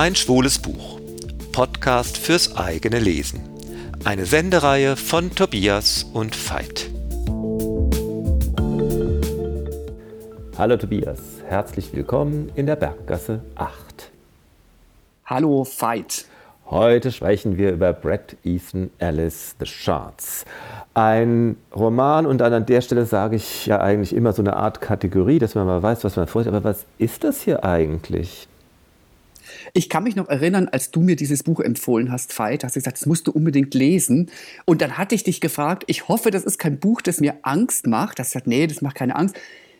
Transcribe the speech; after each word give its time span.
Mein 0.00 0.14
schwules 0.14 0.60
Buch. 0.60 1.00
Podcast 1.50 2.18
fürs 2.18 2.56
eigene 2.56 3.00
Lesen. 3.00 3.40
Eine 4.04 4.26
Sendereihe 4.26 4.94
von 4.94 5.34
Tobias 5.34 6.04
und 6.12 6.36
Veit. 6.36 6.88
Hallo 10.56 10.76
Tobias, 10.76 11.18
herzlich 11.48 11.92
willkommen 11.92 12.52
in 12.54 12.66
der 12.66 12.76
Berggasse 12.76 13.40
8. 13.56 14.12
Hallo 15.24 15.66
Veit. 15.66 16.26
Heute 16.70 17.10
sprechen 17.10 17.56
wir 17.56 17.72
über 17.72 17.92
Brett 17.92 18.36
Easton 18.44 18.90
Ellis 18.98 19.56
The 19.58 19.66
Shards. 19.66 20.44
Ein 20.94 21.56
Roman 21.74 22.24
und 22.24 22.38
dann 22.38 22.52
an 22.52 22.66
der 22.66 22.82
Stelle 22.82 23.04
sage 23.04 23.34
ich 23.34 23.66
ja 23.66 23.80
eigentlich 23.80 24.14
immer 24.14 24.32
so 24.32 24.42
eine 24.42 24.54
Art 24.54 24.80
Kategorie, 24.80 25.40
dass 25.40 25.56
man 25.56 25.66
mal 25.66 25.82
weiß, 25.82 26.04
was 26.04 26.14
man 26.14 26.28
vorhat. 26.28 26.46
Aber 26.46 26.62
was 26.62 26.86
ist 26.98 27.24
das 27.24 27.40
hier 27.40 27.64
eigentlich? 27.64 28.47
Ich 29.72 29.88
kann 29.88 30.04
mich 30.04 30.16
noch 30.16 30.28
erinnern, 30.28 30.68
als 30.68 30.90
du 30.90 31.00
mir 31.00 31.16
dieses 31.16 31.42
Buch 31.42 31.60
empfohlen 31.60 32.10
hast, 32.10 32.36
Veit, 32.38 32.64
hast 32.64 32.76
du 32.76 32.80
gesagt, 32.80 32.98
das 32.98 33.06
musst 33.06 33.26
du 33.26 33.32
unbedingt 33.32 33.74
lesen. 33.74 34.30
Und 34.64 34.82
dann 34.82 34.98
hatte 34.98 35.14
ich 35.14 35.24
dich 35.24 35.40
gefragt, 35.40 35.84
ich 35.86 36.08
hoffe, 36.08 36.30
das 36.30 36.44
ist 36.44 36.58
kein 36.58 36.78
Buch, 36.78 37.00
das 37.00 37.20
mir 37.20 37.34
Angst 37.42 37.86
macht. 37.86 38.18
Das 38.18 38.32
sagt, 38.32 38.46
nee, 38.46 38.66
das 38.66 38.82
macht 38.82 38.96
keine 38.96 39.16
Angst. 39.16 39.36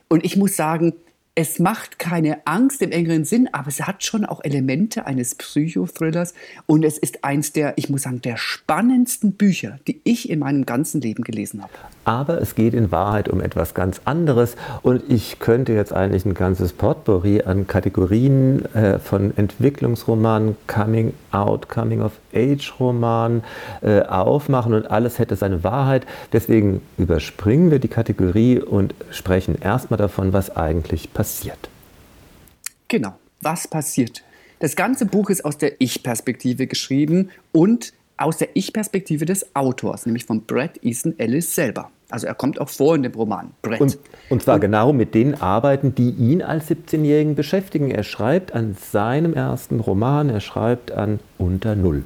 Und 0.09 0.25
ich 0.25 0.37
muss 0.37 0.57
sagen, 0.57 0.95
es 1.41 1.61
macht 1.61 2.01
keine 2.01 2.45
Angst 2.49 2.83
im 2.83 2.91
engeren 2.91 3.25
Sinn, 3.25 3.49
aber 3.53 3.69
es 3.69 3.81
hat 3.83 4.03
schon 4.03 4.25
auch 4.25 4.43
Elemente 4.43 5.07
eines 5.07 5.37
Psychothrillers 5.37 6.35
und 6.67 6.85
es 6.85 6.99
ist 6.99 7.23
eins 7.23 7.53
der, 7.53 7.75
ich 7.77 7.89
muss 7.89 8.03
sagen, 8.03 8.21
der 8.21 8.37
spannendsten 8.37 9.35
Bücher, 9.35 9.79
die 9.87 10.01
ich 10.03 10.31
in 10.31 10.41
meinem 10.41 10.67
ganzen 10.67 11.01
Leben 11.01 11.23
gelesen 11.23 11.63
habe. 11.63 11.73
Aber 12.05 12.43
es 12.43 12.57
geht 12.57 12.75
in 12.75 12.91
Wahrheit 12.91 13.29
um 13.29 13.41
etwas 13.41 13.75
ganz 13.75 14.01
anderes 14.05 14.57
und 14.83 15.05
ich 15.09 15.39
könnte 15.39 15.75
jetzt 15.75 15.93
eigentlich 15.93 16.25
ein 16.25 16.35
ganzes 16.35 16.73
Potpourri 16.73 17.43
an 17.43 17.69
Kategorien 17.69 18.65
äh, 18.75 18.99
von 18.99 19.33
Entwicklungsromanen, 19.37 20.57
Coming 20.67 21.15
Out, 21.31 21.69
Coming 21.69 22.03
of 22.03 22.15
Age 22.35 22.75
Romanen 22.79 23.43
äh, 23.81 24.03
aufmachen 24.03 24.75
und 24.75 24.91
alles 24.91 25.19
hätte 25.19 25.37
seine 25.37 25.65
Wahrheit. 25.65 26.07
Deswegen 26.33 26.83
überspringen 26.97 27.71
wir 27.71 27.79
die 27.79 27.89
Kategorie 27.89 28.61
und 28.61 28.95
sprechen 29.11 29.57
erstmal 29.61 29.99
davon, 29.99 30.33
was 30.33 30.55
eigentlich 30.57 31.13
passiert 31.13 31.29
passiert. 31.29 31.69
Genau, 32.89 33.15
was 33.43 33.69
passiert? 33.69 34.23
Das 34.61 34.75
ganze 34.75 35.07
Buch 35.07 35.31
ist 35.31 35.45
aus 35.45 35.59
der 35.59 35.81
Ich-Perspektive 35.81 36.67
geschrieben 36.67 37.31
und 37.53 37.93
aus 38.17 38.39
der 38.39 38.49
Ich-Perspektive 38.55 39.25
des 39.25 39.55
Autors, 39.55 40.07
nämlich 40.07 40.25
von 40.25 40.43
Brad 40.43 40.83
Easton 40.83 41.15
Ellis 41.19 41.55
selber. 41.55 41.91
Also 42.11 42.27
er 42.27 42.35
kommt 42.35 42.61
auch 42.61 42.71
vor 42.71 42.97
in 42.97 43.03
dem 43.03 43.13
Roman, 43.13 43.51
Brett. 43.63 43.81
Und, 43.81 43.99
und 44.31 44.43
zwar 44.43 44.55
und, 44.55 44.63
genau 44.63 44.93
mit 44.93 45.15
den 45.15 45.35
Arbeiten, 45.41 45.95
die 45.95 46.11
ihn 46.11 46.43
als 46.43 46.71
17-Jährigen 46.71 47.35
beschäftigen. 47.35 47.91
Er 47.91 48.03
schreibt 48.03 48.55
an 48.55 48.77
seinem 48.91 49.35
ersten 49.35 49.79
Roman, 49.79 50.31
er 50.31 50.41
schreibt 50.41 50.91
an 50.91 51.21
Unter 51.37 51.77
Null. 51.77 52.05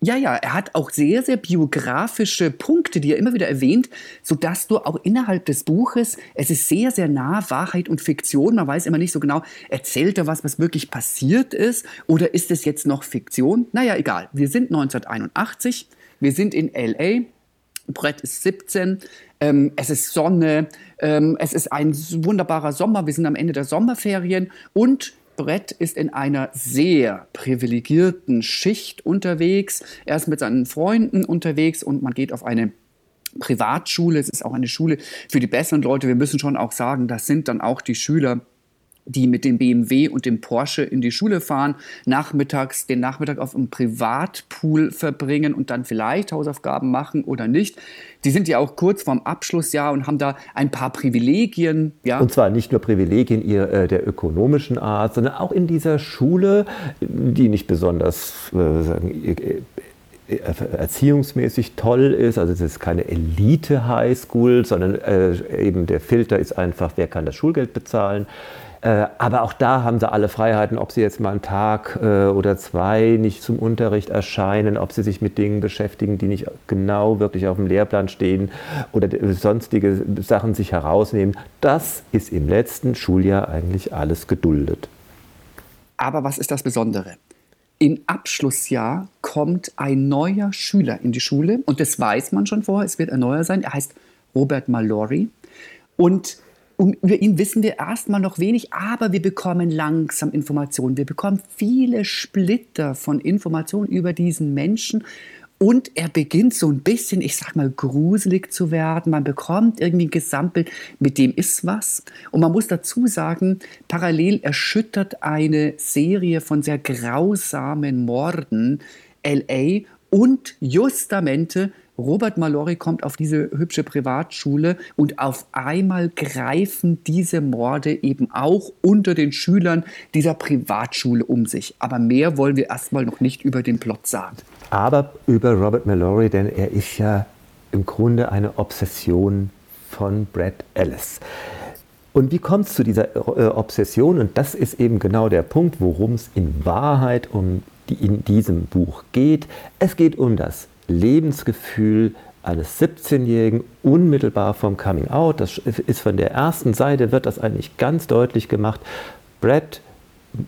Ja, 0.00 0.14
ja, 0.14 0.36
er 0.36 0.54
hat 0.54 0.76
auch 0.76 0.90
sehr, 0.90 1.24
sehr 1.24 1.36
biografische 1.36 2.52
Punkte, 2.52 3.00
die 3.00 3.12
er 3.12 3.18
immer 3.18 3.34
wieder 3.34 3.48
erwähnt, 3.48 3.90
sodass 4.22 4.68
du 4.68 4.78
auch 4.78 5.00
innerhalb 5.02 5.44
des 5.46 5.64
Buches, 5.64 6.18
es 6.34 6.50
ist 6.50 6.68
sehr, 6.68 6.92
sehr 6.92 7.08
nah 7.08 7.42
Wahrheit 7.50 7.88
und 7.88 8.00
Fiktion. 8.00 8.54
Man 8.54 8.68
weiß 8.68 8.86
immer 8.86 8.98
nicht 8.98 9.10
so 9.10 9.18
genau, 9.18 9.42
erzählt 9.68 10.16
er 10.16 10.28
was, 10.28 10.44
was 10.44 10.60
wirklich 10.60 10.92
passiert 10.92 11.52
ist, 11.52 11.84
oder 12.06 12.32
ist 12.32 12.52
es 12.52 12.64
jetzt 12.64 12.86
noch 12.86 13.02
Fiktion? 13.02 13.66
Naja, 13.72 13.96
egal. 13.96 14.28
Wir 14.32 14.46
sind 14.46 14.70
1981, 14.70 15.88
wir 16.20 16.30
sind 16.30 16.54
in 16.54 16.70
LA, 16.72 17.22
Brett 17.88 18.20
ist 18.20 18.42
17, 18.44 19.00
ähm, 19.40 19.72
es 19.74 19.90
ist 19.90 20.12
Sonne, 20.12 20.68
ähm, 21.00 21.36
es 21.40 21.52
ist 21.52 21.72
ein 21.72 21.92
wunderbarer 22.24 22.72
Sommer, 22.72 23.04
wir 23.04 23.14
sind 23.14 23.26
am 23.26 23.34
Ende 23.34 23.52
der 23.52 23.64
Sommerferien 23.64 24.52
und 24.74 25.14
Brett 25.38 25.70
ist 25.70 25.96
in 25.96 26.12
einer 26.12 26.50
sehr 26.52 27.28
privilegierten 27.32 28.42
Schicht 28.42 29.06
unterwegs. 29.06 29.82
Er 30.04 30.16
ist 30.16 30.28
mit 30.28 30.40
seinen 30.40 30.66
Freunden 30.66 31.24
unterwegs 31.24 31.82
und 31.82 32.02
man 32.02 32.12
geht 32.12 32.32
auf 32.32 32.44
eine 32.44 32.72
Privatschule. 33.38 34.18
Es 34.18 34.28
ist 34.28 34.44
auch 34.44 34.52
eine 34.52 34.68
Schule 34.68 34.98
für 35.30 35.40
die 35.40 35.46
besseren 35.46 35.80
Leute. 35.80 36.08
Wir 36.08 36.16
müssen 36.16 36.38
schon 36.38 36.56
auch 36.56 36.72
sagen, 36.72 37.08
das 37.08 37.26
sind 37.26 37.48
dann 37.48 37.60
auch 37.60 37.80
die 37.80 37.94
Schüler, 37.94 38.40
die 39.08 39.26
mit 39.26 39.44
dem 39.44 39.58
BMW 39.58 40.08
und 40.08 40.26
dem 40.26 40.40
Porsche 40.40 40.82
in 40.82 41.00
die 41.00 41.10
Schule 41.10 41.40
fahren, 41.40 41.74
nachmittags 42.06 42.86
den 42.86 43.00
Nachmittag 43.00 43.38
auf 43.38 43.54
einem 43.54 43.68
Privatpool 43.68 44.90
verbringen 44.90 45.54
und 45.54 45.70
dann 45.70 45.84
vielleicht 45.84 46.32
Hausaufgaben 46.32 46.90
machen 46.90 47.24
oder 47.24 47.48
nicht. 47.48 47.76
Die 48.24 48.30
sind 48.30 48.48
ja 48.48 48.58
auch 48.58 48.76
kurz 48.76 49.02
vorm 49.02 49.20
Abschlussjahr 49.24 49.92
und 49.92 50.06
haben 50.06 50.18
da 50.18 50.36
ein 50.54 50.70
paar 50.70 50.90
Privilegien. 50.90 51.92
Ja. 52.04 52.18
Und 52.18 52.32
zwar 52.32 52.50
nicht 52.50 52.72
nur 52.72 52.80
Privilegien 52.80 53.44
ihr, 53.44 53.70
äh, 53.70 53.88
der 53.88 54.06
ökonomischen 54.06 54.78
Art, 54.78 55.14
sondern 55.14 55.34
auch 55.34 55.52
in 55.52 55.66
dieser 55.66 55.98
Schule, 55.98 56.66
die 57.00 57.48
nicht 57.48 57.66
besonders 57.66 58.52
äh, 58.52 58.82
sagen, 58.82 59.24
äh, 59.24 59.62
erziehungsmäßig 60.28 61.72
toll 61.76 62.12
ist. 62.12 62.36
Also 62.36 62.52
es 62.52 62.60
ist 62.60 62.80
keine 62.80 63.08
Elite-Highschool, 63.08 64.66
sondern 64.66 64.96
äh, 64.96 65.32
eben 65.58 65.86
der 65.86 66.00
Filter 66.00 66.38
ist 66.38 66.52
einfach, 66.52 66.92
wer 66.96 67.06
kann 67.06 67.24
das 67.24 67.34
Schulgeld 67.34 67.72
bezahlen. 67.72 68.26
Äh, 68.80 69.06
aber 69.18 69.42
auch 69.42 69.52
da 69.52 69.82
haben 69.82 69.98
sie 69.98 70.10
alle 70.10 70.28
Freiheiten, 70.28 70.78
ob 70.78 70.92
sie 70.92 71.00
jetzt 71.00 71.18
mal 71.18 71.30
einen 71.30 71.42
Tag 71.42 71.98
äh, 72.00 72.26
oder 72.26 72.56
zwei 72.56 73.16
nicht 73.18 73.42
zum 73.42 73.58
Unterricht 73.58 74.08
erscheinen, 74.10 74.76
ob 74.76 74.92
sie 74.92 75.02
sich 75.02 75.20
mit 75.20 75.36
Dingen 75.36 75.60
beschäftigen, 75.60 76.16
die 76.16 76.26
nicht 76.26 76.46
genau 76.68 77.18
wirklich 77.18 77.48
auf 77.48 77.56
dem 77.56 77.66
Lehrplan 77.66 78.08
stehen 78.08 78.52
oder 78.92 79.08
sonstige 79.34 80.04
Sachen 80.20 80.54
sich 80.54 80.72
herausnehmen. 80.72 81.36
Das 81.60 82.04
ist 82.12 82.32
im 82.32 82.48
letzten 82.48 82.94
Schuljahr 82.94 83.48
eigentlich 83.48 83.92
alles 83.92 84.28
geduldet. 84.28 84.88
Aber 85.96 86.22
was 86.22 86.38
ist 86.38 86.52
das 86.52 86.62
Besondere? 86.62 87.16
Im 87.80 88.00
Abschlussjahr 88.06 89.08
kommt 89.22 89.72
ein 89.76 90.08
neuer 90.08 90.52
Schüler 90.52 91.00
in 91.02 91.10
die 91.10 91.20
Schule 91.20 91.60
und 91.66 91.80
das 91.80 91.98
weiß 91.98 92.30
man 92.30 92.46
schon 92.46 92.62
vorher, 92.62 92.86
es 92.86 92.98
wird 92.98 93.10
ein 93.10 93.20
neuer 93.20 93.42
sein. 93.42 93.62
Er 93.62 93.72
heißt 93.72 93.94
Robert 94.34 94.68
Mallory 94.68 95.28
und 95.96 96.38
um, 96.78 96.92
über 97.02 97.16
ihn 97.16 97.38
wissen 97.38 97.62
wir 97.64 97.78
erstmal 97.78 98.20
noch 98.20 98.38
wenig, 98.38 98.72
aber 98.72 99.12
wir 99.12 99.20
bekommen 99.20 99.68
langsam 99.68 100.30
Informationen. 100.30 100.96
Wir 100.96 101.04
bekommen 101.04 101.42
viele 101.56 102.04
Splitter 102.04 102.94
von 102.94 103.20
Informationen 103.20 103.88
über 103.88 104.12
diesen 104.12 104.54
Menschen. 104.54 105.04
Und 105.58 105.90
er 105.96 106.08
beginnt 106.08 106.54
so 106.54 106.70
ein 106.70 106.78
bisschen, 106.78 107.20
ich 107.20 107.36
sag 107.36 107.56
mal, 107.56 107.68
gruselig 107.68 108.52
zu 108.52 108.70
werden. 108.70 109.10
Man 109.10 109.24
bekommt 109.24 109.80
irgendwie 109.80 110.06
ein 110.06 110.10
Gesamtbild, 110.10 110.70
mit 111.00 111.18
dem 111.18 111.34
ist 111.34 111.66
was. 111.66 112.04
Und 112.30 112.42
man 112.42 112.52
muss 112.52 112.68
dazu 112.68 113.08
sagen, 113.08 113.58
parallel 113.88 114.38
erschüttert 114.44 115.20
eine 115.24 115.74
Serie 115.78 116.40
von 116.40 116.62
sehr 116.62 116.78
grausamen 116.78 118.04
Morden 118.04 118.78
LA 119.26 119.80
und 120.10 120.54
justamente 120.60 121.72
Robert 121.98 122.38
Mallory 122.38 122.76
kommt 122.76 123.02
auf 123.02 123.16
diese 123.16 123.50
hübsche 123.50 123.82
Privatschule 123.82 124.76
und 124.94 125.18
auf 125.18 125.46
einmal 125.50 126.08
greifen 126.08 127.02
diese 127.04 127.40
Morde 127.40 128.02
eben 128.04 128.30
auch 128.32 128.72
unter 128.82 129.14
den 129.14 129.32
Schülern 129.32 129.84
dieser 130.14 130.34
Privatschule 130.34 131.24
um 131.24 131.46
sich. 131.46 131.74
Aber 131.80 131.98
mehr 131.98 132.36
wollen 132.36 132.56
wir 132.56 132.70
erstmal 132.70 133.04
noch 133.04 133.20
nicht 133.20 133.42
über 133.42 133.62
den 133.62 133.80
Plot 133.80 134.06
sagen. 134.06 134.36
Aber 134.70 135.12
über 135.26 135.52
Robert 135.54 135.86
Mallory, 135.86 136.30
denn 136.30 136.46
er 136.46 136.70
ist 136.70 136.98
ja 136.98 137.26
im 137.72 137.84
Grunde 137.84 138.30
eine 138.30 138.58
Obsession 138.58 139.50
von 139.90 140.26
Brad 140.32 140.64
Ellis. 140.74 141.18
Und 142.12 142.32
wie 142.32 142.38
kommt 142.38 142.66
es 142.66 142.74
zu 142.74 142.84
dieser 142.84 143.16
äh, 143.16 143.46
Obsession? 143.46 144.18
Und 144.18 144.38
das 144.38 144.54
ist 144.54 144.80
eben 144.80 144.98
genau 144.98 145.28
der 145.28 145.42
Punkt, 145.42 145.80
worum 145.80 146.14
es 146.14 146.30
in 146.34 146.64
Wahrheit 146.64 147.28
um 147.32 147.62
die 147.88 147.94
in 147.94 148.24
diesem 148.24 148.66
Buch 148.66 149.04
geht. 149.12 149.46
Es 149.78 149.96
geht 149.96 150.18
um 150.18 150.36
das 150.36 150.68
Lebensgefühl 150.88 152.14
eines 152.42 152.80
17-Jährigen 152.80 153.64
unmittelbar 153.82 154.54
vom 154.54 154.76
Coming 154.76 155.08
Out. 155.08 155.40
Das 155.40 155.58
ist 155.58 156.00
von 156.00 156.16
der 156.16 156.32
ersten 156.32 156.74
Seite, 156.74 157.12
wird 157.12 157.26
das 157.26 157.38
eigentlich 157.38 157.76
ganz 157.76 158.06
deutlich 158.06 158.48
gemacht. 158.48 158.80
Brad 159.40 159.80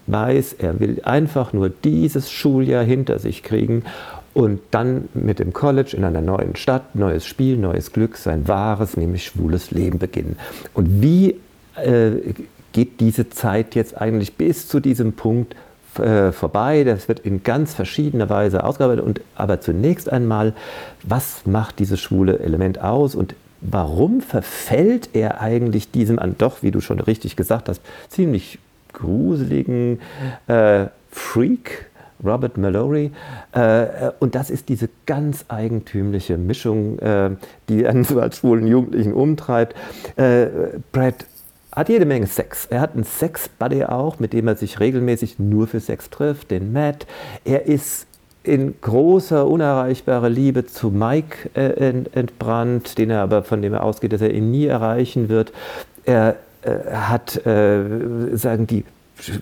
weiß, 0.07 0.55
er 0.55 0.81
will 0.81 1.01
einfach 1.05 1.53
nur 1.53 1.69
dieses 1.69 2.31
Schuljahr 2.31 2.85
hinter 2.85 3.19
sich 3.19 3.43
kriegen 3.43 3.85
und 4.33 4.61
dann 4.71 5.09
mit 5.15 5.39
dem 5.39 5.53
College 5.53 5.97
in 5.97 6.05
einer 6.05 6.21
neuen 6.21 6.57
Stadt, 6.57 6.95
neues 6.95 7.27
Spiel, 7.27 7.57
neues 7.57 7.93
Glück, 7.93 8.17
sein 8.17 8.47
wahres, 8.47 8.97
nämlich 8.97 9.25
schwules 9.25 9.71
Leben 9.71 9.99
beginnen. 9.99 10.37
Und 10.75 11.03
wie 11.03 11.37
äh, 11.77 12.35
geht 12.73 13.01
diese 13.01 13.31
Zeit 13.31 13.75
jetzt 13.75 14.01
eigentlich 14.01 14.35
bis 14.35 14.69
zu 14.69 14.81
diesem 14.81 15.15
Punkt 15.15 15.57
äh, 15.99 16.33
vorbei. 16.33 16.85
Das 16.85 17.09
wird 17.09 17.21
in 17.21 17.43
ganz 17.43 17.75
verschiedener 17.75 18.29
Weise 18.29 18.65
ausgearbeitet. 18.65 19.05
Und, 19.05 19.21
aber 19.35 19.61
zunächst 19.61 20.11
einmal, 20.11 20.55
was 21.03 21.47
macht 21.47 21.79
dieses 21.79 22.01
schwule 22.01 22.39
Element 22.39 22.81
aus 22.81 23.15
und 23.15 23.35
warum 23.61 24.21
verfällt 24.21 25.11
er 25.13 25.41
eigentlich 25.41 25.91
diesem 25.91 26.19
an 26.19 26.37
doch, 26.39 26.63
wie 26.63 26.71
du 26.71 26.81
schon 26.81 27.01
richtig 27.01 27.37
gesagt 27.37 27.69
hast, 27.69 27.83
ziemlich 28.09 28.59
gruseligen 28.93 30.01
äh, 30.47 30.87
Freak? 31.11 31.91
Robert 32.25 32.59
Mallory. 32.59 33.13
Äh, 33.53 34.11
und 34.19 34.35
das 34.35 34.51
ist 34.51 34.69
diese 34.69 34.89
ganz 35.07 35.47
eigentümliche 35.49 36.37
Mischung, 36.37 36.99
äh, 36.99 37.31
die 37.69 37.87
einen 37.87 38.05
so 38.05 38.21
als 38.21 38.39
schwulen 38.39 38.67
Jugendlichen 38.67 39.13
umtreibt. 39.13 39.75
Äh, 40.17 40.47
Brad 40.93 41.15
hat 41.73 41.89
jede 41.89 42.05
Menge 42.05 42.27
Sex. 42.27 42.67
Er 42.67 42.81
hat 42.81 42.95
einen 42.95 43.05
Sex-Buddy 43.05 43.85
auch, 43.85 44.19
mit 44.19 44.33
dem 44.33 44.49
er 44.49 44.57
sich 44.57 44.81
regelmäßig 44.81 45.39
nur 45.39 45.67
für 45.67 45.81
Sex 45.81 46.11
trifft, 46.11 46.51
den 46.51 46.73
Matt. 46.73 47.07
Er 47.45 47.67
ist 47.67 48.07
in 48.43 48.75
großer, 48.81 49.47
unerreichbarer 49.47 50.29
Liebe 50.31 50.67
zu 50.67 50.91
Mike 50.91 51.51
äh, 51.55 52.05
entbrannt, 52.13 52.99
den 52.99 53.11
er 53.11 53.21
aber, 53.21 53.45
von 53.45 53.63
dem 53.63 53.75
er 53.75 53.85
ausgeht, 53.85 54.13
dass 54.13 54.23
er 54.23 54.33
ihn 54.33 54.51
nie 54.51 54.67
erreichen 54.67 55.29
wird. 55.29 55.53
Er 56.05 56.37
äh, 56.63 56.71
hat, 56.93 57.45
äh, 57.47 58.37
sagen 58.37 58.67
die, 58.67 58.85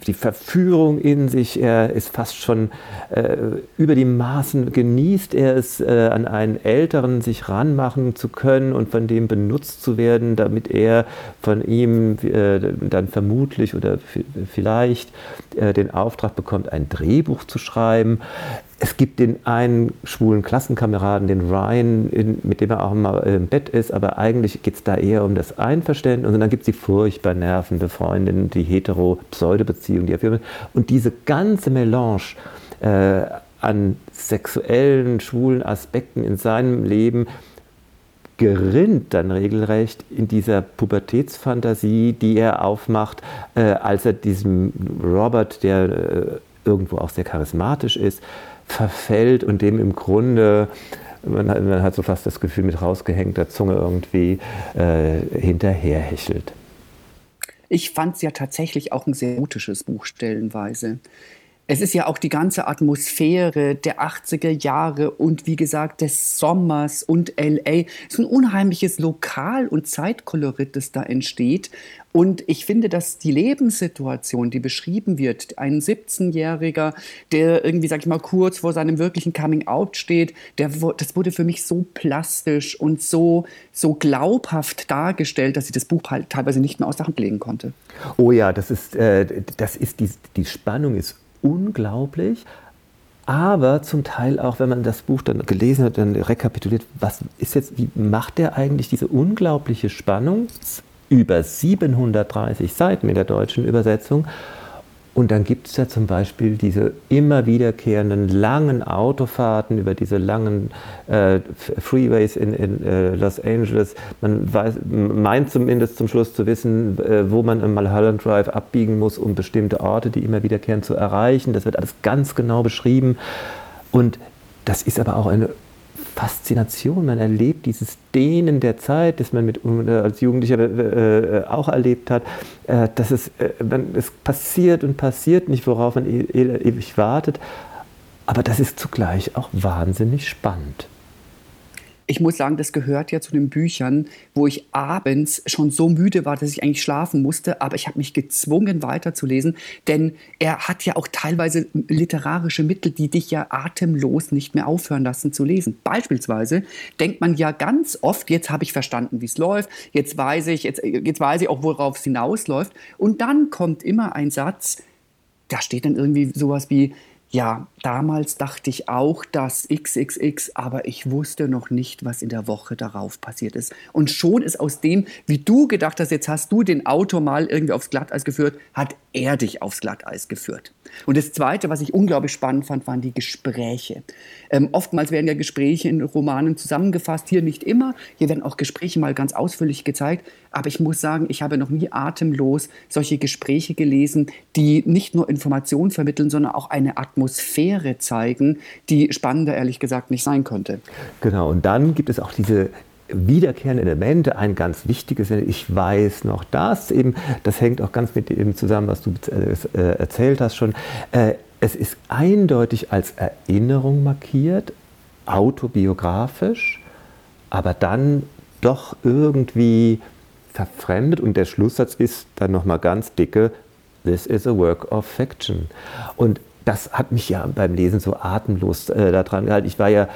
die 0.06 0.14
Verführung 0.14 0.98
in 0.98 1.28
sich, 1.28 1.60
er 1.60 1.90
ist 1.90 2.08
fast 2.08 2.36
schon 2.36 2.70
äh, 3.10 3.36
über 3.76 3.94
die 3.94 4.04
Maßen, 4.04 4.72
genießt 4.72 5.34
er 5.34 5.56
es, 5.56 5.80
äh, 5.80 6.10
an 6.12 6.26
einen 6.26 6.62
Älteren 6.64 7.20
sich 7.20 7.48
ranmachen 7.48 8.16
zu 8.16 8.28
können 8.28 8.72
und 8.72 8.90
von 8.90 9.06
dem 9.06 9.28
benutzt 9.28 9.82
zu 9.82 9.96
werden, 9.96 10.36
damit 10.36 10.68
er 10.70 11.06
von 11.42 11.62
ihm 11.62 12.18
äh, 12.22 12.60
dann 12.80 13.08
vermutlich 13.08 13.74
oder 13.74 13.98
vielleicht 14.52 15.10
äh, 15.56 15.72
den 15.72 15.90
Auftrag 15.90 16.34
bekommt, 16.36 16.72
ein 16.72 16.88
Drehbuch 16.88 17.44
zu 17.44 17.58
schreiben. 17.58 18.20
Es 18.80 18.96
gibt 18.96 19.18
den 19.18 19.44
einen 19.44 19.92
schwulen 20.04 20.42
Klassenkameraden, 20.42 21.26
den 21.26 21.50
Ryan, 21.50 22.10
in, 22.10 22.38
mit 22.44 22.60
dem 22.60 22.70
er 22.70 22.84
auch 22.84 22.94
mal 22.94 23.18
im 23.26 23.48
Bett 23.48 23.68
ist, 23.68 23.92
aber 23.92 24.18
eigentlich 24.18 24.62
geht 24.62 24.74
es 24.74 24.84
da 24.84 24.94
eher 24.94 25.24
um 25.24 25.34
das 25.34 25.58
Einverständnis. 25.58 26.32
Und 26.32 26.38
dann 26.38 26.48
gibt 26.48 26.62
es 26.62 26.66
die 26.66 26.72
furchtbar 26.72 27.34
nervende 27.34 27.88
Freundin, 27.88 28.50
die 28.50 28.62
hetero-Pseudo-Beziehung, 28.62 30.06
die 30.06 30.12
er 30.12 30.18
führt. 30.20 30.42
Und 30.74 30.90
diese 30.90 31.12
ganze 31.24 31.70
Melange 31.70 32.22
äh, 32.80 33.22
an 33.60 33.96
sexuellen, 34.12 35.18
schwulen 35.18 35.64
Aspekten 35.64 36.22
in 36.22 36.36
seinem 36.36 36.84
Leben 36.84 37.26
gerinnt 38.36 39.12
dann 39.14 39.32
regelrecht 39.32 40.04
in 40.10 40.28
dieser 40.28 40.62
Pubertätsfantasie, 40.62 42.12
die 42.12 42.38
er 42.38 42.64
aufmacht, 42.64 43.22
äh, 43.56 43.62
als 43.62 44.06
er 44.06 44.12
diesem 44.12 44.72
Robert, 45.02 45.64
der 45.64 45.88
äh, 45.88 46.26
irgendwo 46.64 46.98
auch 46.98 47.10
sehr 47.10 47.24
charismatisch 47.24 47.96
ist, 47.96 48.22
verfällt 48.68 49.44
und 49.44 49.62
dem 49.62 49.78
im 49.78 49.94
Grunde, 49.94 50.68
man 51.24 51.50
hat, 51.50 51.62
man 51.62 51.82
hat 51.82 51.94
so 51.94 52.02
fast 52.02 52.26
das 52.26 52.40
Gefühl, 52.40 52.64
mit 52.64 52.80
rausgehängter 52.80 53.48
Zunge 53.48 53.74
irgendwie 53.74 54.38
äh, 54.74 55.20
hinterherhechelt. 55.38 56.52
Ich 57.68 57.90
fand 57.90 58.16
es 58.16 58.22
ja 58.22 58.30
tatsächlich 58.30 58.92
auch 58.92 59.06
ein 59.06 59.14
sehr 59.14 59.34
erotisches 59.34 59.84
Buch 59.84 60.06
stellenweise. 60.06 60.98
Es 61.70 61.82
ist 61.82 61.92
ja 61.92 62.06
auch 62.06 62.16
die 62.16 62.30
ganze 62.30 62.66
Atmosphäre 62.66 63.74
der 63.74 64.00
80er 64.00 64.64
Jahre 64.64 65.10
und 65.10 65.46
wie 65.46 65.54
gesagt 65.54 66.00
des 66.00 66.38
Sommers 66.38 67.02
und 67.02 67.34
LA. 67.38 67.84
Es 68.06 68.14
ist 68.14 68.20
ein 68.20 68.24
unheimliches 68.24 68.98
Lokal- 68.98 69.68
und 69.68 69.86
Zeitkolorit, 69.86 70.76
das 70.76 70.92
da 70.92 71.02
entsteht. 71.02 71.70
Und 72.10 72.42
ich 72.46 72.64
finde, 72.64 72.88
dass 72.88 73.18
die 73.18 73.32
Lebenssituation, 73.32 74.48
die 74.48 74.60
beschrieben 74.60 75.18
wird, 75.18 75.58
ein 75.58 75.80
17-Jähriger, 75.80 76.94
der 77.32 77.62
irgendwie, 77.66 77.88
sag 77.88 78.00
ich 78.00 78.06
mal, 78.06 78.18
kurz 78.18 78.60
vor 78.60 78.72
seinem 78.72 78.96
wirklichen 78.96 79.34
Coming-out 79.34 79.98
steht, 79.98 80.32
der, 80.56 80.70
das 80.70 81.16
wurde 81.16 81.32
für 81.32 81.44
mich 81.44 81.66
so 81.66 81.84
plastisch 81.92 82.80
und 82.80 83.02
so, 83.02 83.44
so 83.72 83.92
glaubhaft 83.92 84.90
dargestellt, 84.90 85.58
dass 85.58 85.66
ich 85.66 85.72
das 85.72 85.84
Buch 85.84 86.00
halt 86.08 86.30
teilweise 86.30 86.60
nicht 86.60 86.80
mehr 86.80 86.88
aus 86.88 86.96
der 86.96 87.08
Hand 87.08 87.20
legen 87.20 87.40
konnte. 87.40 87.74
Oh 88.16 88.32
ja, 88.32 88.54
das 88.54 88.70
ist, 88.70 88.96
äh, 88.96 89.42
das 89.58 89.76
ist 89.76 90.00
die, 90.00 90.08
die 90.34 90.46
Spannung 90.46 90.96
ist 90.96 91.14
unglaublich. 91.42 92.44
Aber 93.26 93.82
zum 93.82 94.04
Teil 94.04 94.40
auch, 94.40 94.58
wenn 94.58 94.70
man 94.70 94.82
das 94.82 95.02
Buch 95.02 95.20
dann 95.20 95.44
gelesen 95.44 95.84
hat, 95.84 95.98
dann 95.98 96.16
rekapituliert, 96.16 96.86
was 96.98 97.20
ist 97.36 97.54
jetzt, 97.54 97.76
wie 97.76 97.90
macht 97.94 98.38
der 98.38 98.56
eigentlich 98.56 98.88
diese 98.88 99.06
unglaubliche 99.06 99.90
Spannung 99.90 100.46
über 101.10 101.42
730 101.42 102.72
Seiten 102.72 103.08
in 103.08 103.14
der 103.14 103.24
deutschen 103.24 103.66
Übersetzung 103.66 104.26
und 105.18 105.32
dann 105.32 105.42
gibt 105.42 105.66
es 105.66 105.76
ja 105.76 105.88
zum 105.88 106.06
Beispiel 106.06 106.56
diese 106.56 106.92
immer 107.08 107.44
wiederkehrenden 107.44 108.28
langen 108.28 108.84
Autofahrten 108.84 109.76
über 109.76 109.96
diese 109.96 110.16
langen 110.16 110.70
äh, 111.08 111.40
Freeways 111.76 112.36
in, 112.36 112.52
in 112.52 112.86
äh, 112.86 113.16
Los 113.16 113.40
Angeles. 113.40 113.96
Man 114.20 114.54
weiß, 114.54 114.74
meint 114.86 115.50
zumindest 115.50 115.96
zum 115.96 116.06
Schluss 116.06 116.34
zu 116.34 116.46
wissen, 116.46 117.00
äh, 117.00 117.32
wo 117.32 117.42
man 117.42 117.64
im 117.64 117.74
Mulholland 117.74 118.24
Drive 118.24 118.48
abbiegen 118.48 119.00
muss, 119.00 119.18
um 119.18 119.34
bestimmte 119.34 119.80
Orte, 119.80 120.10
die 120.10 120.20
immer 120.20 120.44
wiederkehren, 120.44 120.84
zu 120.84 120.94
erreichen. 120.94 121.52
Das 121.52 121.64
wird 121.64 121.76
alles 121.76 121.94
ganz 122.02 122.36
genau 122.36 122.62
beschrieben. 122.62 123.18
Und 123.90 124.20
das 124.66 124.82
ist 124.82 125.00
aber 125.00 125.16
auch 125.16 125.26
eine 125.26 125.48
Faszination. 126.18 127.06
Man 127.06 127.18
erlebt 127.18 127.66
dieses 127.66 127.96
Dehnen 128.12 128.58
der 128.58 128.76
Zeit, 128.76 129.20
das 129.20 129.32
man 129.32 129.44
mit, 129.44 129.60
äh, 129.64 129.90
als 129.90 130.20
Jugendlicher 130.20 130.58
äh, 130.58 131.38
äh, 131.38 131.44
auch 131.46 131.68
erlebt 131.68 132.10
hat, 132.10 132.24
äh, 132.66 132.88
dass 132.92 133.12
es, 133.12 133.28
äh, 133.38 133.50
man, 133.62 133.94
es 133.94 134.10
passiert 134.10 134.82
und 134.82 134.96
passiert 134.96 135.48
nicht, 135.48 135.66
worauf 135.68 135.94
man 135.94 136.06
e 136.06 136.20
e 136.20 136.42
ewig 136.68 136.98
wartet. 136.98 137.38
Aber 138.26 138.42
das 138.42 138.58
ist 138.58 138.80
zugleich 138.80 139.36
auch 139.36 139.48
wahnsinnig 139.52 140.28
spannend 140.28 140.88
ich 142.08 142.20
muss 142.20 142.38
sagen, 142.38 142.56
das 142.56 142.72
gehört 142.72 143.12
ja 143.12 143.20
zu 143.20 143.32
den 143.32 143.50
Büchern, 143.50 144.06
wo 144.34 144.46
ich 144.46 144.64
abends 144.72 145.42
schon 145.46 145.70
so 145.70 145.90
müde 145.90 146.24
war, 146.24 146.36
dass 146.36 146.50
ich 146.50 146.62
eigentlich 146.62 146.82
schlafen 146.82 147.22
musste, 147.22 147.60
aber 147.60 147.76
ich 147.76 147.86
habe 147.86 147.98
mich 147.98 148.14
gezwungen 148.14 148.82
weiterzulesen, 148.82 149.56
denn 149.86 150.14
er 150.38 150.68
hat 150.68 150.86
ja 150.86 150.96
auch 150.96 151.06
teilweise 151.06 151.66
literarische 151.74 152.62
Mittel, 152.62 152.92
die 152.92 153.08
dich 153.08 153.30
ja 153.30 153.46
atemlos 153.50 154.32
nicht 154.32 154.54
mehr 154.54 154.66
aufhören 154.66 155.04
lassen 155.04 155.34
zu 155.34 155.44
lesen. 155.44 155.76
Beispielsweise 155.84 156.62
denkt 156.98 157.20
man 157.20 157.36
ja 157.36 157.52
ganz 157.52 157.98
oft, 158.00 158.30
jetzt 158.30 158.48
habe 158.48 158.64
ich 158.64 158.72
verstanden, 158.72 159.20
wie 159.20 159.26
es 159.26 159.36
läuft, 159.36 159.68
jetzt 159.92 160.16
weiß 160.16 160.46
ich, 160.46 160.62
jetzt, 160.62 160.82
jetzt 160.82 161.20
weiß 161.20 161.42
ich 161.42 161.50
auch, 161.50 161.62
worauf 161.62 161.98
es 161.98 162.04
hinausläuft 162.04 162.72
und 162.96 163.20
dann 163.20 163.50
kommt 163.50 163.82
immer 163.82 164.16
ein 164.16 164.30
Satz, 164.30 164.82
da 165.48 165.60
steht 165.60 165.84
dann 165.84 165.96
irgendwie 165.96 166.30
sowas 166.34 166.70
wie, 166.70 166.94
ja, 167.30 167.66
damals 167.82 168.36
dachte 168.36 168.70
ich 168.70 168.88
auch, 168.88 169.24
dass 169.24 169.68
XXX, 169.68 170.56
aber 170.56 170.86
ich 170.86 171.10
wusste 171.10 171.46
noch 171.46 171.68
nicht, 171.68 172.04
was 172.04 172.22
in 172.22 172.30
der 172.30 172.46
Woche 172.46 172.74
darauf 172.74 173.20
passiert 173.20 173.54
ist. 173.54 173.74
Und 173.92 174.10
schon 174.10 174.40
ist 174.40 174.58
aus 174.58 174.80
dem, 174.80 175.06
wie 175.26 175.38
du 175.38 175.68
gedacht 175.68 176.00
hast, 176.00 176.10
jetzt 176.10 176.28
hast 176.28 176.50
du 176.50 176.62
den 176.62 176.86
Autor 176.86 177.20
mal 177.20 177.46
irgendwie 177.46 177.74
aufs 177.74 177.90
Glatteis 177.90 178.24
geführt, 178.24 178.58
hat 178.72 178.96
er 179.12 179.36
dich 179.36 179.62
aufs 179.62 179.80
Glatteis 179.80 180.28
geführt. 180.28 180.72
Und 181.06 181.16
das 181.16 181.32
Zweite, 181.32 181.68
was 181.68 181.80
ich 181.80 181.94
unglaublich 181.94 182.32
spannend 182.32 182.66
fand, 182.66 182.86
waren 182.86 183.00
die 183.00 183.12
Gespräche. 183.12 184.02
Ähm, 184.50 184.68
oftmals 184.72 185.10
werden 185.10 185.26
ja 185.26 185.34
Gespräche 185.34 185.88
in 185.88 186.00
Romanen 186.02 186.56
zusammengefasst, 186.56 187.28
hier 187.28 187.42
nicht 187.42 187.64
immer. 187.64 187.94
Hier 188.16 188.28
werden 188.28 188.42
auch 188.42 188.56
Gespräche 188.56 188.98
mal 188.98 189.14
ganz 189.14 189.32
ausführlich 189.32 189.84
gezeigt. 189.84 190.26
Aber 190.50 190.68
ich 190.68 190.80
muss 190.80 191.00
sagen, 191.00 191.26
ich 191.28 191.42
habe 191.42 191.58
noch 191.58 191.68
nie 191.68 191.92
atemlos 191.92 192.68
solche 192.88 193.18
Gespräche 193.18 193.74
gelesen, 193.74 194.28
die 194.56 194.82
nicht 194.86 195.14
nur 195.14 195.28
Informationen 195.28 195.90
vermitteln, 195.90 196.30
sondern 196.30 196.52
auch 196.52 196.70
eine 196.70 196.96
Atmosphäre 196.96 197.98
zeigen, 197.98 198.58
die 198.88 199.12
spannender 199.12 199.54
ehrlich 199.54 199.78
gesagt 199.78 200.10
nicht 200.10 200.22
sein 200.22 200.44
könnte. 200.44 200.80
Genau, 201.20 201.50
und 201.50 201.64
dann 201.64 201.94
gibt 201.94 202.08
es 202.08 202.18
auch 202.18 202.32
diese 202.32 202.70
wiederkehrende 203.08 203.82
Elemente. 203.82 204.36
Ein 204.36 204.54
ganz 204.54 204.86
wichtiges, 204.86 205.30
ich 205.30 205.74
weiß 205.74 206.24
noch 206.24 206.44
das, 206.44 206.90
eben, 206.90 207.14
das 207.42 207.60
hängt 207.60 207.80
auch 207.80 207.92
ganz 207.92 208.14
mit 208.14 208.28
dem 208.28 208.56
zusammen, 208.56 208.88
was 208.88 209.02
du 209.02 209.12
äh, 209.30 209.96
erzählt 209.98 210.40
hast 210.40 210.56
schon. 210.56 210.74
Äh, 211.12 211.34
es 211.60 211.74
ist 211.74 211.96
eindeutig 212.08 212.92
als 212.92 213.14
Erinnerung 213.16 214.04
markiert, 214.04 214.72
autobiografisch, 215.26 216.80
aber 217.50 217.74
dann 217.74 218.22
doch 218.60 218.96
irgendwie 219.02 220.00
verfremdet 220.52 221.20
und 221.20 221.36
der 221.36 221.44
Schlusssatz 221.44 221.94
ist 221.94 222.26
dann 222.36 222.52
nochmal 222.52 222.78
ganz 222.78 223.14
dicke, 223.14 223.52
this 224.04 224.26
is 224.26 224.46
a 224.46 224.56
work 224.56 224.90
of 224.92 225.06
fiction. 225.06 225.68
Und 226.16 226.40
das 226.68 226.92
hat 226.92 227.12
mich 227.12 227.30
ja 227.30 227.48
beim 227.52 227.74
Lesen 227.74 227.98
so 227.98 228.14
atemlos 228.14 228.90
äh, 228.90 229.10
daran 229.10 229.46
gehalten. 229.46 229.66
Ich 229.66 229.78
war 229.78 229.88
ja 229.88 230.06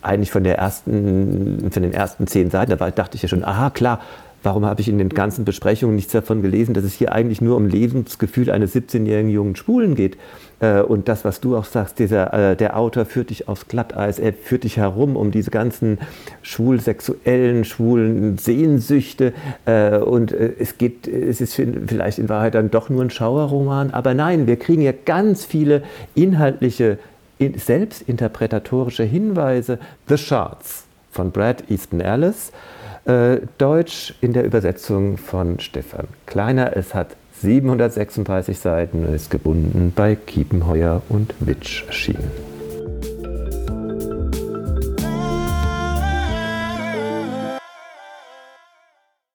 eigentlich 0.00 0.30
von, 0.30 0.42
der 0.42 0.56
ersten, 0.56 1.70
von 1.70 1.82
den 1.82 1.92
ersten 1.92 2.26
zehn 2.26 2.50
Seiten, 2.50 2.70
da 2.70 2.80
war, 2.80 2.90
dachte 2.90 3.16
ich 3.16 3.22
ja 3.22 3.28
schon, 3.28 3.44
aha, 3.44 3.68
klar, 3.68 4.00
warum 4.48 4.64
habe 4.64 4.80
ich 4.80 4.88
in 4.88 4.96
den 4.96 5.10
ganzen 5.10 5.44
Besprechungen 5.44 5.94
nichts 5.94 6.12
davon 6.12 6.40
gelesen, 6.40 6.72
dass 6.72 6.82
es 6.82 6.94
hier 6.94 7.12
eigentlich 7.12 7.42
nur 7.42 7.54
um 7.54 7.66
Lebensgefühl 7.66 8.50
eines 8.50 8.74
17-jährigen 8.74 9.30
jungen 9.30 9.56
Schwulen 9.56 9.94
geht. 9.94 10.16
Äh, 10.60 10.80
und 10.80 11.06
das, 11.06 11.22
was 11.26 11.42
du 11.42 11.54
auch 11.54 11.66
sagst, 11.66 11.98
dieser, 11.98 12.32
äh, 12.32 12.56
der 12.56 12.78
Autor 12.78 13.04
führt 13.04 13.28
dich 13.28 13.46
aufs 13.46 13.68
Glatteis, 13.68 14.18
er 14.18 14.32
führt 14.32 14.64
dich 14.64 14.78
herum 14.78 15.16
um 15.16 15.32
diese 15.32 15.50
ganzen 15.50 15.98
schwul-sexuellen, 16.40 17.66
schwulen 17.66 18.38
Sehnsüchte. 18.38 19.34
Äh, 19.66 19.98
und 19.98 20.32
es 20.32 20.78
geht, 20.78 21.06
es 21.06 21.42
ist 21.42 21.54
vielleicht 21.54 22.18
in 22.18 22.30
Wahrheit 22.30 22.54
dann 22.54 22.70
doch 22.70 22.88
nur 22.88 23.02
ein 23.02 23.10
Schauerroman, 23.10 23.90
aber 23.90 24.14
nein, 24.14 24.46
wir 24.46 24.56
kriegen 24.56 24.80
ja 24.80 24.92
ganz 25.04 25.44
viele 25.44 25.82
inhaltliche, 26.14 26.98
selbstinterpretatorische 27.38 29.04
Hinweise. 29.04 29.78
The 30.08 30.16
Shards 30.16 30.87
von 31.18 31.32
Brad 31.32 31.68
Easton 31.68 32.00
Ellis. 32.00 32.52
Deutsch 33.58 34.14
in 34.20 34.32
der 34.32 34.44
Übersetzung 34.44 35.16
von 35.16 35.58
Stefan 35.58 36.06
Kleiner. 36.26 36.76
Es 36.76 36.94
hat 36.94 37.16
736 37.40 38.58
Seiten 38.58 39.04
und 39.04 39.14
ist 39.14 39.30
gebunden 39.30 39.92
bei 39.96 40.14
Kiepenheuer 40.14 41.02
und 41.08 41.34
Witsch 41.40 41.84
erschienen. 41.86 42.30